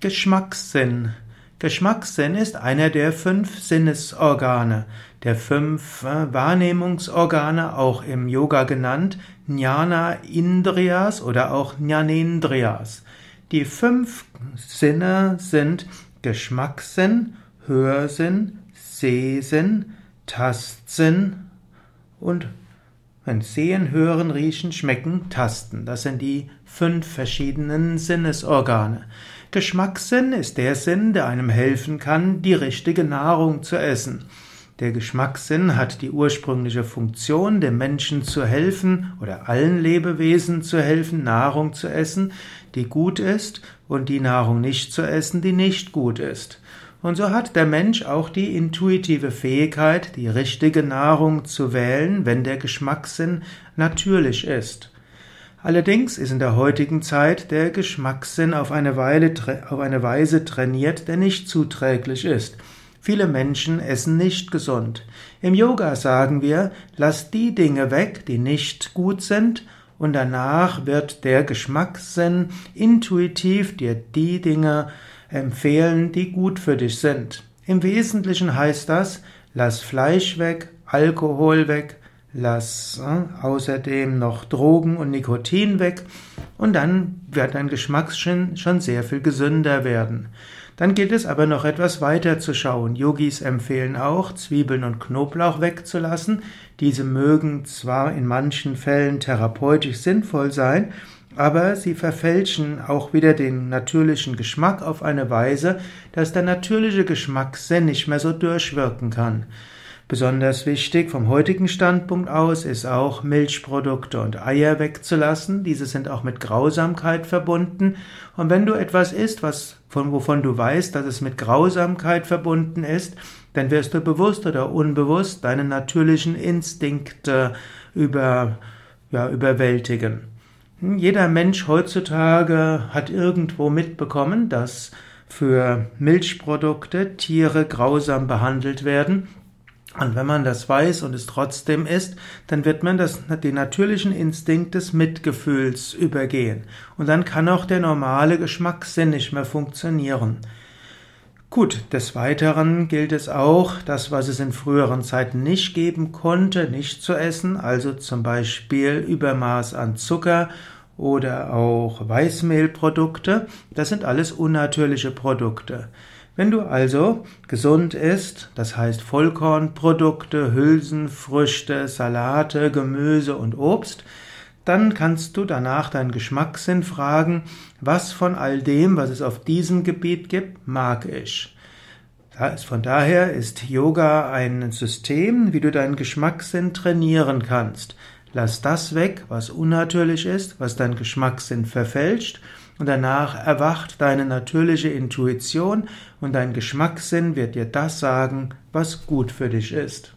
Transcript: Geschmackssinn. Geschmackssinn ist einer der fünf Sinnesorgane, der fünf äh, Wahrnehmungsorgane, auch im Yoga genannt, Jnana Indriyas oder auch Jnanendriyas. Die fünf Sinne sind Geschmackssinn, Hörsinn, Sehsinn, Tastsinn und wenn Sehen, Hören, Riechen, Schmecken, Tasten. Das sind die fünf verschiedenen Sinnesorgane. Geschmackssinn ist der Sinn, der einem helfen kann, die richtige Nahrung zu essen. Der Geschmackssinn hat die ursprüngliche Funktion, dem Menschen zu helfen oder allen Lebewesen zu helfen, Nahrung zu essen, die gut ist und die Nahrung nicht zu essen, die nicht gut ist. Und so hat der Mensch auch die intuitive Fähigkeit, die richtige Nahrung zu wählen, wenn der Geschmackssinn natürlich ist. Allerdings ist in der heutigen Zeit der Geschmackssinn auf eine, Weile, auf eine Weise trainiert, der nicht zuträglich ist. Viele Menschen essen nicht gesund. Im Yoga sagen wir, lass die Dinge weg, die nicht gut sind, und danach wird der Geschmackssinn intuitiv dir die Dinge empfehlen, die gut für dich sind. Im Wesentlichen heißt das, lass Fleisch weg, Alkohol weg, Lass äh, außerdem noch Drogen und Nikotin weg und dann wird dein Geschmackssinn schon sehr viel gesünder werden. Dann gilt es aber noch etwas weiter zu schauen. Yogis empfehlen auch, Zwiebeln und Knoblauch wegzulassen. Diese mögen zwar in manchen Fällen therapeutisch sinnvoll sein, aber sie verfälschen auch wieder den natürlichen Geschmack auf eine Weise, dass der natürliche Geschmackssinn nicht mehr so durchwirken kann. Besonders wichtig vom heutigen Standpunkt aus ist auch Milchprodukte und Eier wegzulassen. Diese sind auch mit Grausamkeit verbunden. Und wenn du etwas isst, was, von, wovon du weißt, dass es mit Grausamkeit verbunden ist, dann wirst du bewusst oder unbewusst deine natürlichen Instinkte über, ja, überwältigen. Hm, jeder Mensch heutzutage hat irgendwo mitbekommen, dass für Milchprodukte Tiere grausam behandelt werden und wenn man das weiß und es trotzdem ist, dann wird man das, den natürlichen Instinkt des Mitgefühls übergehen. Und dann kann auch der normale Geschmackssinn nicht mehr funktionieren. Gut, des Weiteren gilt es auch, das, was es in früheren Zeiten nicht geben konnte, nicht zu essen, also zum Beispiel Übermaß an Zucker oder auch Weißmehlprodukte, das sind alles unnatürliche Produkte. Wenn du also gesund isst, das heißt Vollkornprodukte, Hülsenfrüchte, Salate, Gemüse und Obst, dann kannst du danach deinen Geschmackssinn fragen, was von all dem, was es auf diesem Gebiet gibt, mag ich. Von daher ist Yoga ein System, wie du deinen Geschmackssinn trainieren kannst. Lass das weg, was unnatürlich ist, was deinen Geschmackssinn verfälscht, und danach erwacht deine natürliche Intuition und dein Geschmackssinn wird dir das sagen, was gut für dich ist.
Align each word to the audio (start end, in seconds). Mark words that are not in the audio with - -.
Geschmackssinn. 0.00 1.10
Geschmackssinn 1.58 2.34
ist 2.34 2.56
einer 2.56 2.88
der 2.88 3.12
fünf 3.12 3.60
Sinnesorgane, 3.60 4.86
der 5.24 5.36
fünf 5.36 6.04
äh, 6.04 6.32
Wahrnehmungsorgane, 6.32 7.76
auch 7.76 8.02
im 8.02 8.26
Yoga 8.26 8.64
genannt, 8.64 9.18
Jnana 9.46 10.12
Indriyas 10.22 11.20
oder 11.20 11.52
auch 11.52 11.74
Jnanendriyas. 11.78 13.02
Die 13.52 13.66
fünf 13.66 14.24
Sinne 14.56 15.36
sind 15.38 15.86
Geschmackssinn, 16.22 17.34
Hörsinn, 17.66 18.58
Sehsinn, 18.72 19.96
Tastsinn 20.24 21.50
und 22.20 22.48
wenn 23.26 23.42
Sehen, 23.42 23.90
Hören, 23.90 24.30
Riechen, 24.30 24.72
Schmecken, 24.72 25.28
Tasten. 25.28 25.84
Das 25.84 26.02
sind 26.04 26.22
die 26.22 26.48
fünf 26.64 27.06
verschiedenen 27.06 27.98
Sinnesorgane. 27.98 29.04
Geschmackssinn 29.52 30.32
ist 30.32 30.58
der 30.58 30.76
Sinn, 30.76 31.12
der 31.12 31.26
einem 31.26 31.48
helfen 31.48 31.98
kann, 31.98 32.40
die 32.40 32.54
richtige 32.54 33.02
Nahrung 33.02 33.64
zu 33.64 33.76
essen. 33.76 34.26
Der 34.78 34.92
Geschmackssinn 34.92 35.74
hat 35.74 36.02
die 36.02 36.12
ursprüngliche 36.12 36.84
Funktion, 36.84 37.60
dem 37.60 37.76
Menschen 37.76 38.22
zu 38.22 38.44
helfen 38.46 39.12
oder 39.20 39.48
allen 39.48 39.82
Lebewesen 39.82 40.62
zu 40.62 40.80
helfen, 40.80 41.24
Nahrung 41.24 41.72
zu 41.72 41.88
essen, 41.88 42.32
die 42.76 42.84
gut 42.84 43.18
ist 43.18 43.60
und 43.88 44.08
die 44.08 44.20
Nahrung 44.20 44.60
nicht 44.60 44.92
zu 44.92 45.02
essen, 45.02 45.42
die 45.42 45.52
nicht 45.52 45.90
gut 45.90 46.20
ist. 46.20 46.62
Und 47.02 47.16
so 47.16 47.30
hat 47.30 47.56
der 47.56 47.66
Mensch 47.66 48.04
auch 48.04 48.28
die 48.28 48.54
intuitive 48.54 49.32
Fähigkeit, 49.32 50.14
die 50.14 50.28
richtige 50.28 50.84
Nahrung 50.84 51.44
zu 51.44 51.72
wählen, 51.72 52.24
wenn 52.24 52.44
der 52.44 52.56
Geschmackssinn 52.56 53.42
natürlich 53.74 54.46
ist. 54.46 54.89
Allerdings 55.62 56.16
ist 56.16 56.30
in 56.30 56.38
der 56.38 56.56
heutigen 56.56 57.02
Zeit 57.02 57.50
der 57.50 57.70
Geschmackssinn 57.70 58.54
auf 58.54 58.72
eine, 58.72 58.96
Weile, 58.96 59.34
auf 59.68 59.78
eine 59.78 60.02
Weise 60.02 60.46
trainiert, 60.46 61.06
der 61.06 61.18
nicht 61.18 61.48
zuträglich 61.48 62.24
ist. 62.24 62.56
Viele 63.02 63.26
Menschen 63.26 63.78
essen 63.78 64.16
nicht 64.16 64.50
gesund. 64.50 65.06
Im 65.42 65.54
Yoga 65.54 65.96
sagen 65.96 66.40
wir, 66.40 66.70
lass 66.96 67.30
die 67.30 67.54
Dinge 67.54 67.90
weg, 67.90 68.24
die 68.26 68.38
nicht 68.38 68.94
gut 68.94 69.22
sind, 69.22 69.64
und 69.98 70.14
danach 70.14 70.86
wird 70.86 71.24
der 71.24 71.44
Geschmackssinn 71.44 72.48
intuitiv 72.74 73.76
dir 73.76 73.94
die 73.94 74.40
Dinge 74.40 74.88
empfehlen, 75.28 76.10
die 76.10 76.32
gut 76.32 76.58
für 76.58 76.78
dich 76.78 76.98
sind. 76.98 77.42
Im 77.66 77.82
Wesentlichen 77.82 78.56
heißt 78.56 78.88
das, 78.88 79.22
lass 79.52 79.80
Fleisch 79.80 80.38
weg, 80.38 80.70
Alkohol 80.86 81.68
weg, 81.68 81.99
Lass 82.32 83.00
äh, 83.04 83.44
außerdem 83.44 84.18
noch 84.18 84.44
Drogen 84.44 84.96
und 84.96 85.10
Nikotin 85.10 85.80
weg 85.80 86.02
und 86.58 86.74
dann 86.74 87.20
wird 87.30 87.56
dein 87.56 87.68
Geschmackssinn 87.68 88.56
schon 88.56 88.80
sehr 88.80 89.02
viel 89.02 89.20
gesünder 89.20 89.82
werden. 89.82 90.28
Dann 90.76 90.94
gilt 90.94 91.12
es 91.12 91.26
aber 91.26 91.46
noch 91.46 91.64
etwas 91.64 92.00
weiter 92.00 92.38
zu 92.38 92.54
schauen. 92.54 92.96
Yogis 92.96 93.42
empfehlen 93.42 93.96
auch, 93.96 94.32
Zwiebeln 94.32 94.84
und 94.84 95.00
Knoblauch 95.00 95.60
wegzulassen. 95.60 96.42
Diese 96.78 97.04
mögen 97.04 97.64
zwar 97.66 98.12
in 98.12 98.26
manchen 98.26 98.76
Fällen 98.76 99.20
therapeutisch 99.20 99.98
sinnvoll 99.98 100.52
sein, 100.52 100.92
aber 101.36 101.76
sie 101.76 101.94
verfälschen 101.94 102.80
auch 102.80 103.12
wieder 103.12 103.34
den 103.34 103.68
natürlichen 103.68 104.36
Geschmack 104.36 104.82
auf 104.82 105.02
eine 105.02 105.30
Weise, 105.30 105.80
dass 106.12 106.32
der 106.32 106.42
natürliche 106.42 107.04
Geschmackssinn 107.04 107.84
nicht 107.84 108.08
mehr 108.08 108.20
so 108.20 108.32
durchwirken 108.32 109.10
kann. 109.10 109.46
Besonders 110.10 110.66
wichtig 110.66 111.08
vom 111.08 111.28
heutigen 111.28 111.68
Standpunkt 111.68 112.28
aus 112.28 112.64
ist 112.64 112.84
auch 112.84 113.22
Milchprodukte 113.22 114.20
und 114.20 114.44
Eier 114.44 114.80
wegzulassen. 114.80 115.62
Diese 115.62 115.86
sind 115.86 116.08
auch 116.08 116.24
mit 116.24 116.40
Grausamkeit 116.40 117.28
verbunden. 117.28 117.94
Und 118.36 118.50
wenn 118.50 118.66
du 118.66 118.74
etwas 118.74 119.12
isst, 119.12 119.44
was, 119.44 119.76
von, 119.88 120.10
wovon 120.10 120.42
du 120.42 120.58
weißt, 120.58 120.96
dass 120.96 121.06
es 121.06 121.20
mit 121.20 121.38
Grausamkeit 121.38 122.26
verbunden 122.26 122.82
ist, 122.82 123.14
dann 123.52 123.70
wirst 123.70 123.94
du 123.94 124.00
bewusst 124.00 124.46
oder 124.46 124.72
unbewusst 124.72 125.44
deine 125.44 125.62
natürlichen 125.62 126.34
Instinkte 126.34 127.52
über, 127.94 128.58
ja, 129.12 129.28
überwältigen. 129.28 130.22
Hm, 130.80 130.98
jeder 130.98 131.28
Mensch 131.28 131.68
heutzutage 131.68 132.88
hat 132.90 133.10
irgendwo 133.10 133.70
mitbekommen, 133.70 134.48
dass 134.48 134.90
für 135.28 135.86
Milchprodukte 136.00 137.16
Tiere 137.16 137.64
grausam 137.64 138.26
behandelt 138.26 138.82
werden 138.82 139.28
und 139.98 140.14
wenn 140.14 140.26
man 140.26 140.44
das 140.44 140.68
weiß 140.68 141.02
und 141.02 141.14
es 141.14 141.26
trotzdem 141.26 141.84
ist, 141.84 142.14
dann 142.46 142.64
wird 142.64 142.84
man 142.84 142.96
das, 142.96 143.20
den 143.42 143.56
natürlichen 143.56 144.12
Instinkt 144.12 144.74
des 144.74 144.92
Mitgefühls 144.92 145.94
übergehen. 145.94 146.62
Und 146.96 147.08
dann 147.08 147.24
kann 147.24 147.48
auch 147.48 147.64
der 147.64 147.80
normale 147.80 148.38
Geschmackssinn 148.38 149.10
nicht 149.10 149.32
mehr 149.32 149.44
funktionieren. 149.44 150.38
Gut, 151.50 151.92
des 151.92 152.14
Weiteren 152.14 152.86
gilt 152.86 153.10
es 153.10 153.28
auch, 153.28 153.82
das, 153.84 154.12
was 154.12 154.28
es 154.28 154.38
in 154.38 154.52
früheren 154.52 155.02
Zeiten 155.02 155.42
nicht 155.42 155.74
geben 155.74 156.12
konnte, 156.12 156.70
nicht 156.70 157.02
zu 157.02 157.14
essen, 157.14 157.56
also 157.56 157.92
zum 157.92 158.22
Beispiel 158.22 158.98
Übermaß 158.98 159.74
an 159.74 159.96
Zucker 159.96 160.50
oder 160.96 161.52
auch 161.52 162.08
Weißmehlprodukte, 162.08 163.48
das 163.72 163.88
sind 163.88 164.04
alles 164.04 164.30
unnatürliche 164.30 165.10
Produkte. 165.10 165.88
Wenn 166.40 166.50
du 166.50 166.62
also 166.62 167.26
gesund 167.48 167.92
isst, 167.92 168.48
das 168.54 168.74
heißt 168.74 169.02
Vollkornprodukte, 169.02 170.54
Hülsenfrüchte, 170.54 171.86
Salate, 171.86 172.70
Gemüse 172.70 173.36
und 173.36 173.58
Obst, 173.58 174.04
dann 174.64 174.94
kannst 174.94 175.36
du 175.36 175.44
danach 175.44 175.90
deinen 175.90 176.12
Geschmackssinn 176.12 176.82
fragen, 176.82 177.42
was 177.82 178.12
von 178.12 178.36
all 178.36 178.62
dem, 178.62 178.96
was 178.96 179.10
es 179.10 179.20
auf 179.20 179.44
diesem 179.44 179.84
Gebiet 179.84 180.30
gibt, 180.30 180.66
mag 180.66 181.04
ich. 181.04 181.54
Von 182.66 182.80
daher 182.80 183.34
ist 183.34 183.68
Yoga 183.68 184.32
ein 184.32 184.72
System, 184.72 185.52
wie 185.52 185.60
du 185.60 185.70
deinen 185.70 185.96
Geschmackssinn 185.96 186.72
trainieren 186.72 187.42
kannst. 187.42 187.96
Lass 188.32 188.62
das 188.62 188.94
weg, 188.94 189.26
was 189.28 189.50
unnatürlich 189.50 190.24
ist, 190.24 190.58
was 190.58 190.74
deinen 190.74 190.96
Geschmackssinn 190.96 191.66
verfälscht, 191.66 192.40
und 192.80 192.86
danach 192.86 193.46
erwacht 193.46 194.00
deine 194.00 194.24
natürliche 194.24 194.88
Intuition 194.88 195.86
und 196.22 196.32
dein 196.32 196.54
Geschmackssinn 196.54 197.36
wird 197.36 197.54
dir 197.54 197.66
das 197.66 198.00
sagen, 198.00 198.54
was 198.72 199.06
gut 199.06 199.30
für 199.30 199.50
dich 199.50 199.74
ist. 199.74 200.14